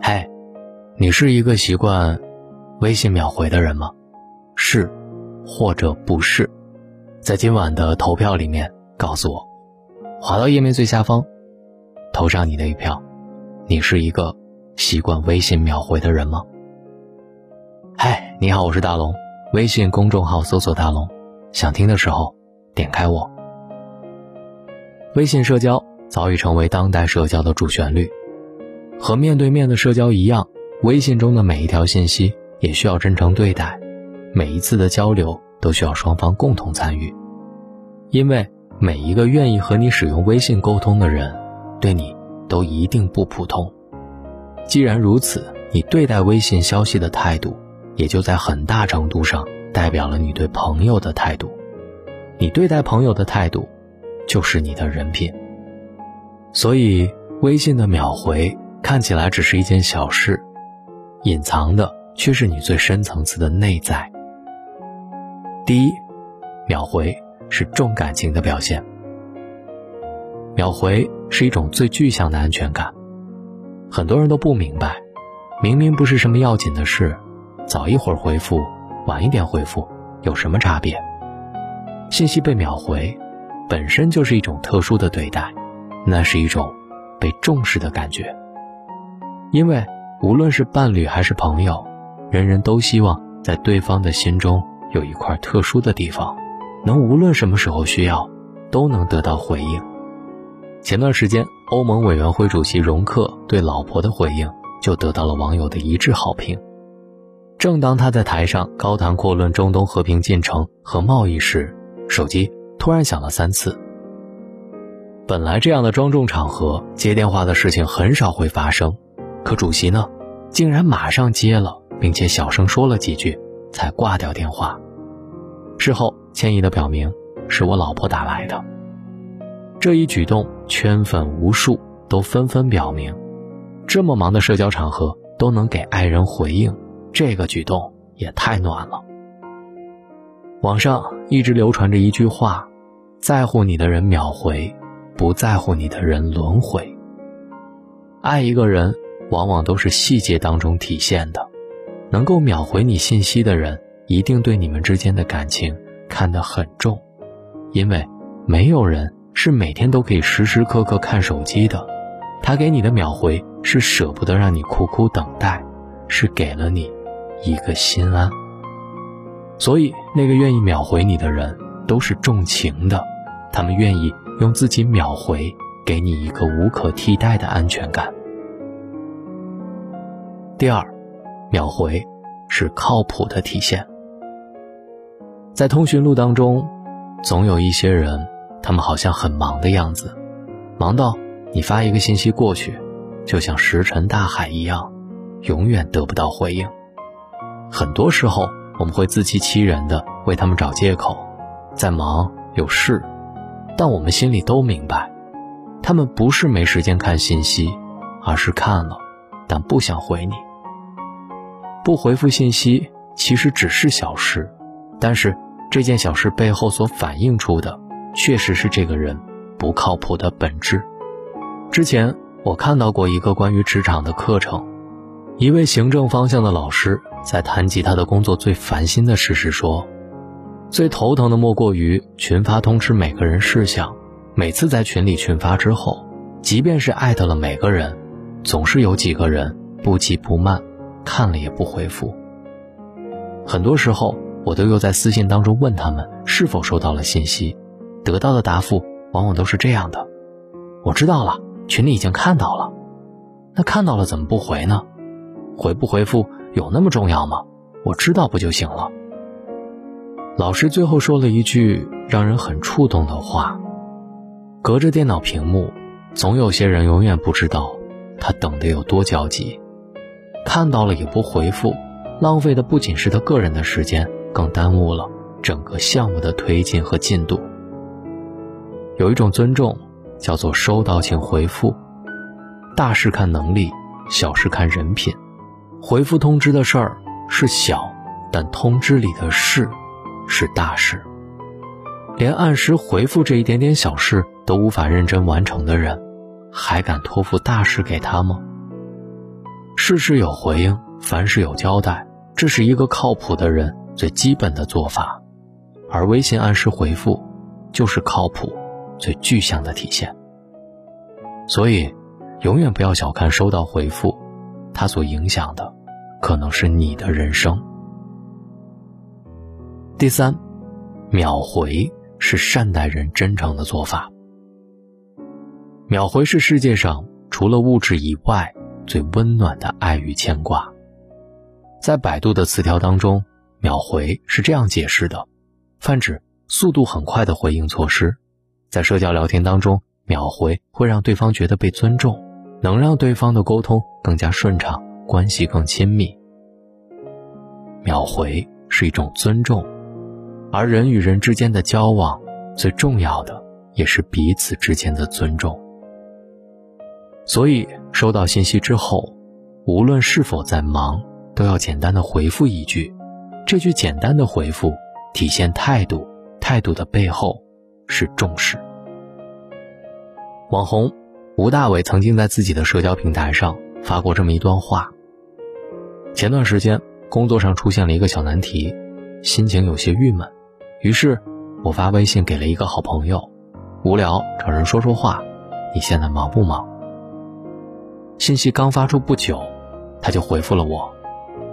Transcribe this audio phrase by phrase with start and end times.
[0.00, 0.28] 嗨，
[0.96, 2.20] 你是一个习惯
[2.80, 3.90] 微信秒回的人吗？
[4.56, 4.90] 是，
[5.46, 6.48] 或者不是？
[7.20, 9.48] 在今晚的投票里面告诉我。
[10.20, 11.24] 滑到页面最下方，
[12.12, 13.02] 投上你的一票。
[13.66, 14.34] 你是一个
[14.76, 16.42] 习惯微信秒回的人吗？
[17.96, 19.14] 嗨，你好，我是大龙。
[19.52, 21.08] 微信公众号搜索“大龙”，
[21.52, 22.34] 想听的时候
[22.74, 23.30] 点开我。
[25.14, 25.82] 微信社交
[26.14, 28.08] 早已成为当代社交的主旋律。
[29.00, 30.46] 和面对面的社交一样，
[30.84, 33.80] 微信中的每一条信息也需要真诚对待，
[34.32, 37.12] 每一次的交流都需要双方共同参与，
[38.10, 41.34] 因为每一个愿意和你使用微信沟通的人，
[41.80, 42.14] 对你
[42.48, 43.74] 都一定不普通。
[44.68, 47.56] 既然如此，你对待微信消息的态度，
[47.96, 51.50] 也就在很大程度上代表了你对朋友的态度。
[52.38, 53.68] 你对待朋友的态度，
[54.28, 55.34] 就是你的人品。
[56.54, 58.56] 所以，微信的秒回。
[58.80, 60.38] 看起来只是一件小事，
[61.22, 64.12] 隐藏的却是你最深层次的内在。
[65.64, 65.94] 第一，
[66.68, 67.16] 秒回
[67.48, 68.84] 是重感情的表现。
[70.54, 72.92] 秒回是一种最具象的安全感。
[73.90, 74.96] 很多人都不明白，
[75.62, 77.16] 明明不是什么要紧的事，
[77.66, 78.60] 早一会儿回复，
[79.06, 79.88] 晚一点回复，
[80.20, 81.02] 有什么差别？
[82.10, 83.18] 信息被秒回，
[83.66, 85.54] 本身就是一种特殊的对待，
[86.06, 86.72] 那是一种
[87.20, 88.34] 被重视的感觉。
[89.52, 89.84] 因为
[90.22, 91.86] 无论是伴侣还是朋友，
[92.30, 96.36] 人人都希望在对方的心中有一块特殊的地方，
[96.84, 98.28] 能无论什么时候需要，
[98.70, 99.82] 都能得到回应。
[100.82, 104.50] 前段时间，欧盟委员会主席容克对老婆的回应
[104.82, 106.58] 就得到了网友的一致好评。
[107.56, 111.74] 正当他在台上高谈阔论中东和平进程和贸易时，
[112.08, 113.78] 手机突然响了三次。
[115.26, 118.94] 本来这样的庄重场合，接电话的事情很少会发生。
[119.42, 120.06] 可主席呢，
[120.50, 123.38] 竟然马上接了，并且小声说了几句，
[123.72, 124.78] 才挂掉电话。
[125.78, 127.10] 事后歉意的表明，
[127.48, 128.62] 是我老婆打来的。
[129.80, 133.14] 这一举动圈粉无数，都纷纷表明，
[133.86, 136.76] 这么忙的社交场合都能给爱人回应，
[137.14, 139.02] 这个举动也太暖了。
[140.60, 142.68] 网上一直流传着一句话：
[143.18, 144.74] 在乎你的人秒回，
[145.16, 146.96] 不在乎你的人轮回。
[148.22, 148.94] 爱一个人。
[149.30, 151.48] 往往都是细节当中体现的，
[152.10, 155.74] 能够秒回你信息的人，一定对你们之间的感情
[156.10, 157.00] 看得很重，
[157.72, 158.06] 因为
[158.46, 161.84] 没有人是每天都可以时时刻刻看手机的，
[162.42, 165.64] 他给你的秒回是舍不得让你苦苦等待，
[166.06, 166.92] 是给了你
[167.42, 168.30] 一个心安。
[169.58, 171.58] 所以，那个愿意秒回你的人
[171.88, 173.02] 都是重情的，
[173.50, 175.54] 他们愿意用自己秒回，
[175.86, 178.12] 给你一个无可替代的安全感。
[180.58, 180.84] 第二，
[181.50, 182.04] 秒回
[182.48, 183.86] 是靠谱的体现。
[185.52, 186.68] 在通讯录当中，
[187.22, 188.26] 总有一些人，
[188.62, 190.16] 他们好像很忙的样子，
[190.78, 191.16] 忙到
[191.52, 192.78] 你发一个信息过去，
[193.24, 194.92] 就像石沉大海一样，
[195.42, 196.68] 永远得不到回应。
[197.70, 198.48] 很多时候，
[198.80, 201.16] 我们会自欺欺人的为他们找借口，
[201.74, 203.00] 在忙有事，
[203.76, 205.10] 但我们心里都明白，
[205.82, 207.72] 他们不是没时间看信息，
[208.22, 208.98] 而是看了。
[209.46, 210.34] 但不想回你，
[211.84, 214.50] 不回复信息其实只是小事，
[214.98, 215.36] 但是
[215.70, 217.78] 这件小事背后所反映出的，
[218.14, 219.20] 确实是这个人
[219.58, 220.82] 不靠谱的本质。
[221.70, 224.66] 之前我看到过一个关于职场的课程，
[225.36, 229.86] 一位行政方向的老师在谈及他的工作最烦心的事时说，
[230.74, 233.94] 最头疼的莫过于群发通知每个人事项，
[234.34, 236.04] 每次在群里群发之后，
[236.42, 237.96] 即便是艾特了每个人。
[238.42, 240.60] 总是有几个人不急不慢，
[241.04, 242.12] 看了也不回复。
[243.46, 247.56] 很多时候，我都又在私信当中问他们是否收到了信息，
[248.04, 250.08] 得到的答复往往都是这样的
[250.84, 252.72] ：“我知道了，群里已经看到了。”
[253.54, 254.82] 那看到了怎么不回呢？
[255.56, 257.44] 回不回复有那么重要吗？
[257.84, 258.90] 我知道不就行了？
[260.36, 263.56] 老师最后说了一句让人很触动的话
[264.62, 265.72] ：“隔着电脑屏幕，
[266.12, 267.76] 总有些人永远不知道。”
[268.18, 269.60] 他等得有多焦急，
[270.46, 271.74] 看到了也不回复，
[272.20, 275.08] 浪费的不仅是他个人的时间，更耽误了
[275.42, 277.40] 整个项目的推进和进度。
[278.96, 279.76] 有一种尊重，
[280.18, 281.74] 叫做收到请回复。
[282.76, 283.70] 大事看能力，
[284.08, 285.14] 小事看人品。
[285.82, 286.96] 回复通知的事儿
[287.28, 287.92] 是小，
[288.32, 289.68] 但通知里的事
[290.28, 291.02] 是大事。
[292.16, 296.00] 连按时回复这一点点小事都无法认真完成的人。
[296.56, 298.40] 还敢托付大事给他吗？
[299.74, 302.06] 事事有回应，凡事有交代，
[302.36, 305.20] 这是一个靠谱的人最基本的做法。
[305.90, 307.20] 而微信按时回复，
[307.72, 308.54] 就是靠谱
[309.00, 310.14] 最具象的体现。
[311.48, 311.92] 所以，
[312.42, 314.16] 永远不要小看收到回复，
[314.72, 315.74] 它所影响的，
[316.22, 317.60] 可能是你的人生。
[319.96, 320.36] 第三，
[321.12, 321.88] 秒回
[322.18, 324.10] 是善待人真诚的做法。
[325.86, 328.52] 秒回是世界上除了物质以外
[328.88, 330.68] 最温暖的爱与牵挂。
[331.80, 333.24] 在百度的词条当中，
[333.60, 335.28] 秒回是这样解释的。
[335.78, 338.16] 泛指速度很快的回应措施，
[338.70, 342.20] 在社交聊天当中，秒回会让对方觉得被尊重，
[342.60, 346.18] 能让对方的沟通更加顺畅，关系更亲密。
[347.84, 349.64] 秒回是一种尊重，
[350.54, 352.22] 而人与人之间的交往，
[352.56, 353.42] 最重要的
[353.72, 355.60] 也是彼此之间的尊重。
[357.24, 359.12] 所以，收到信息之后，
[359.66, 361.02] 无论是否在忙，
[361.34, 362.94] 都要简单的回复一句，
[363.44, 364.72] 这句简单的回复。
[365.12, 366.06] 体现态度，
[366.40, 367.42] 态度的背后
[367.88, 368.56] 是重视。
[370.50, 370.92] 网红
[371.36, 374.92] 吴大伟曾经在自己的社交平台上发过这么一段话：
[376.14, 378.72] 前段时间工作上出现了一个小难题，
[379.22, 380.28] 心情有些郁闷，
[380.84, 381.18] 于是
[381.64, 383.30] 我发微信给了一个好朋友，
[383.84, 385.22] 无聊找人说说话，
[385.74, 386.68] 你现在忙不忙？
[388.18, 389.40] 信息刚发出不久，
[390.02, 390.92] 他就回复了我：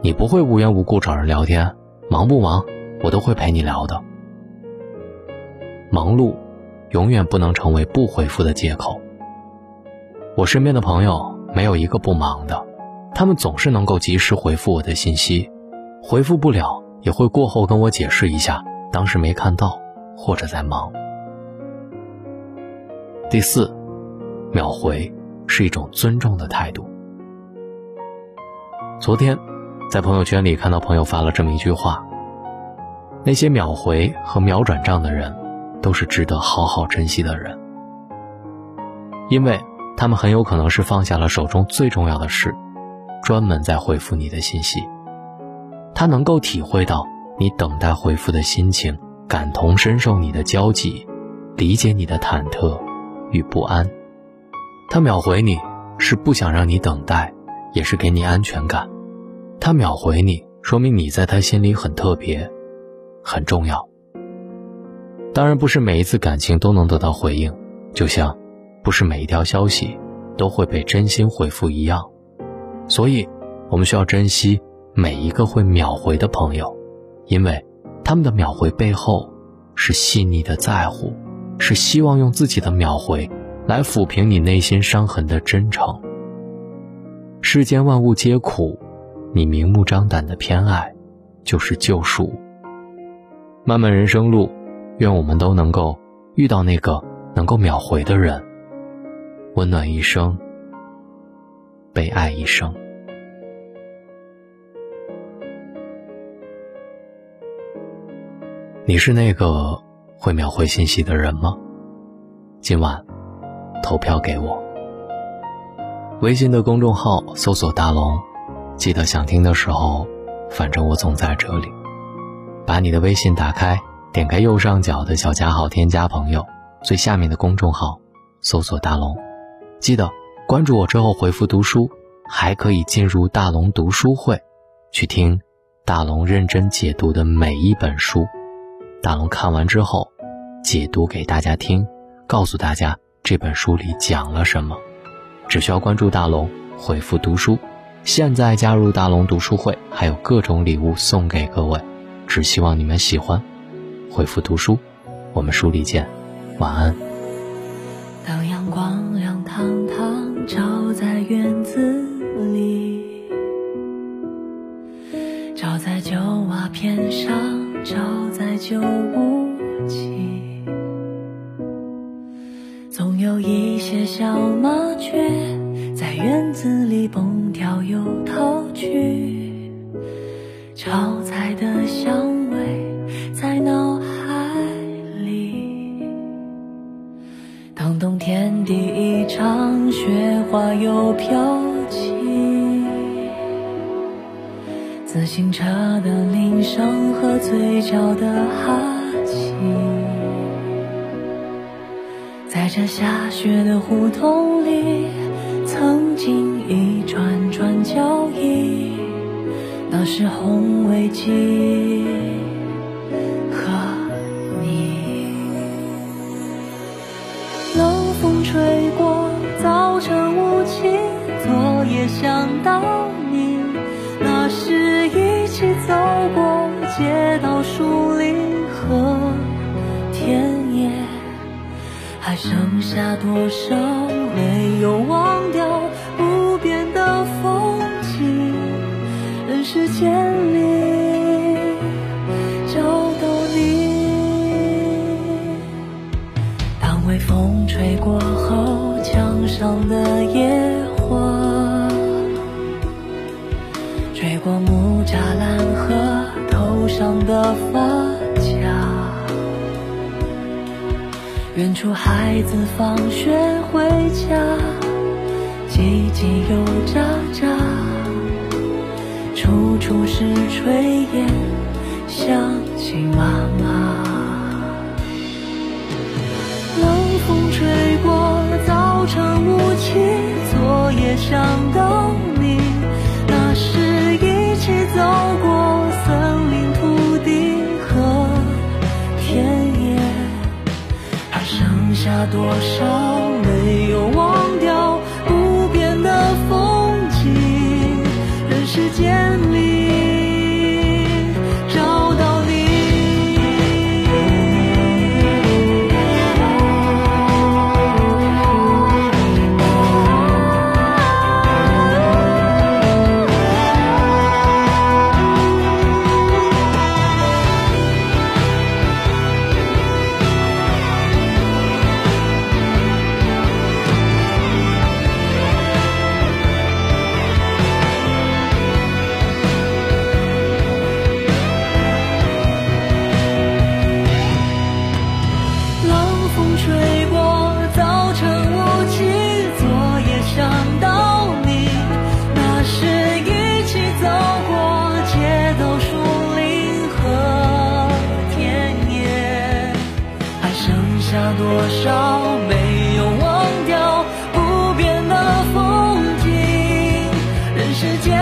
[0.00, 1.72] 你不会无缘无故找人聊天，
[2.10, 2.64] 忙不忙？
[3.04, 4.02] 我都会陪你聊的。
[5.92, 6.34] 忙碌，
[6.90, 9.00] 永远不能成为不回复的借口。
[10.36, 12.60] 我身边的朋友没有一个不忙的，
[13.14, 15.48] 他们总是能够及时回复我的信息，
[16.02, 19.80] 回复不了也会过后跟我解释一下，当时没看到
[20.16, 20.92] 或者在忙。
[23.30, 23.74] 第四，
[24.52, 25.12] 秒回
[25.46, 26.86] 是一种尊重的态度。
[29.00, 29.36] 昨天，
[29.90, 32.06] 在朋友圈里看到朋友发了这么一句话。
[33.24, 35.34] 那些秒回和秒转账的人，
[35.80, 37.58] 都是值得好好珍惜的人，
[39.30, 39.58] 因为
[39.96, 42.54] 他们很有可能是放下了手中最重要的事，
[43.22, 44.82] 专门在回复你的信息。
[45.94, 47.06] 他能够体会到
[47.38, 48.98] 你等待回复的心情，
[49.28, 51.06] 感同身受你的焦急，
[51.56, 52.80] 理解你的忐忑
[53.30, 53.88] 与不安。
[54.90, 55.58] 他秒回你
[55.98, 57.32] 是不想让你等待，
[57.72, 58.88] 也是给你安全感。
[59.60, 62.50] 他秒回你，说明你在他心里很特别。
[63.24, 63.88] 很重要。
[65.32, 67.54] 当然，不是每一次感情都能得到回应，
[67.94, 68.36] 就像
[68.82, 69.96] 不是每一条消息
[70.36, 72.04] 都会被真心回复一样。
[72.88, 73.28] 所以，
[73.70, 74.60] 我们需要珍惜
[74.92, 76.76] 每一个会秒回的朋友，
[77.26, 77.64] 因为
[78.04, 79.32] 他们的秒回背后
[79.74, 81.12] 是细腻的在乎，
[81.58, 83.30] 是希望用自己的秒回
[83.66, 86.00] 来抚平你内心伤痕的真诚。
[87.40, 88.78] 世间万物皆苦，
[89.34, 90.94] 你明目张胆的偏爱，
[91.44, 92.32] 就是救赎。
[93.64, 94.50] 漫漫人生路，
[94.98, 95.98] 愿我们都能够
[96.34, 97.02] 遇到那个
[97.34, 98.42] 能够秒回的人，
[99.54, 100.36] 温暖一生，
[101.92, 102.74] 被爱一生。
[108.84, 109.80] 你是那个
[110.18, 111.56] 会秒回信息的人吗？
[112.60, 113.00] 今晚
[113.80, 114.60] 投票给我。
[116.20, 118.18] 微信的公众号搜索“大龙”，
[118.74, 120.04] 记得想听的时候，
[120.50, 121.68] 反正我总在这里。
[122.66, 123.80] 把你的微信打开，
[124.12, 126.44] 点开右上角的小加号，添加朋友，
[126.82, 128.00] 最下面的公众号，
[128.40, 129.16] 搜索大龙，
[129.78, 130.10] 记得
[130.48, 131.88] 关注我之后回复读书，
[132.28, 134.40] 还可以进入大龙读书会，
[134.90, 135.40] 去听
[135.84, 138.26] 大龙认真解读的每一本书，
[139.02, 140.12] 大龙看完之后，
[140.62, 141.84] 解读给大家听，
[142.28, 144.76] 告诉大家这本书里讲了什么，
[145.48, 147.58] 只需要关注大龙，回复读书，
[148.04, 151.80] 现在加入大龙读书会，还有各种礼物送给各位。
[152.28, 153.42] 只希望你们喜欢，
[154.08, 154.78] 回复读书，
[155.32, 156.08] 我们书里见，
[156.60, 156.94] 晚安。
[158.24, 162.06] 当阳光亮堂堂照在院子
[162.52, 163.04] 里，
[165.56, 166.16] 照在旧
[166.48, 167.36] 瓦片上，
[167.84, 167.96] 照
[168.62, 169.48] 在旧屋
[169.88, 170.62] 脊，
[172.88, 175.28] 总有一些小麻雀
[175.96, 179.60] 在院子里蹦跳又逃去。
[180.76, 184.54] 炒菜的香味在脑海
[185.24, 186.06] 里。
[187.74, 191.32] 当冬天第一场雪花又飘
[195.12, 195.62] 自行车
[196.02, 198.26] 的铃声和嘴角的
[198.64, 198.80] 哈
[199.26, 199.52] 气，
[202.48, 202.66] 在。
[202.66, 205.08] 这下雪的胡同里，
[205.66, 208.96] 曾经一串串脚印，
[209.90, 212.01] 那是红围巾
[232.32, 234.11] 还剩下多少
[261.54, 263.36] 远处孩子放学
[263.70, 264.34] 回家，
[265.68, 266.56] 叽叽又
[266.86, 266.96] 喳
[267.30, 267.44] 喳，
[269.36, 271.28] 处处是炊烟，
[272.08, 272.24] 想
[272.78, 273.64] 起妈妈。
[276.80, 276.88] 冷
[277.28, 279.92] 风吹过，早晨雾气，
[280.50, 281.36] 昨夜想
[281.74, 282.41] 到你，
[357.82, 358.21] 世界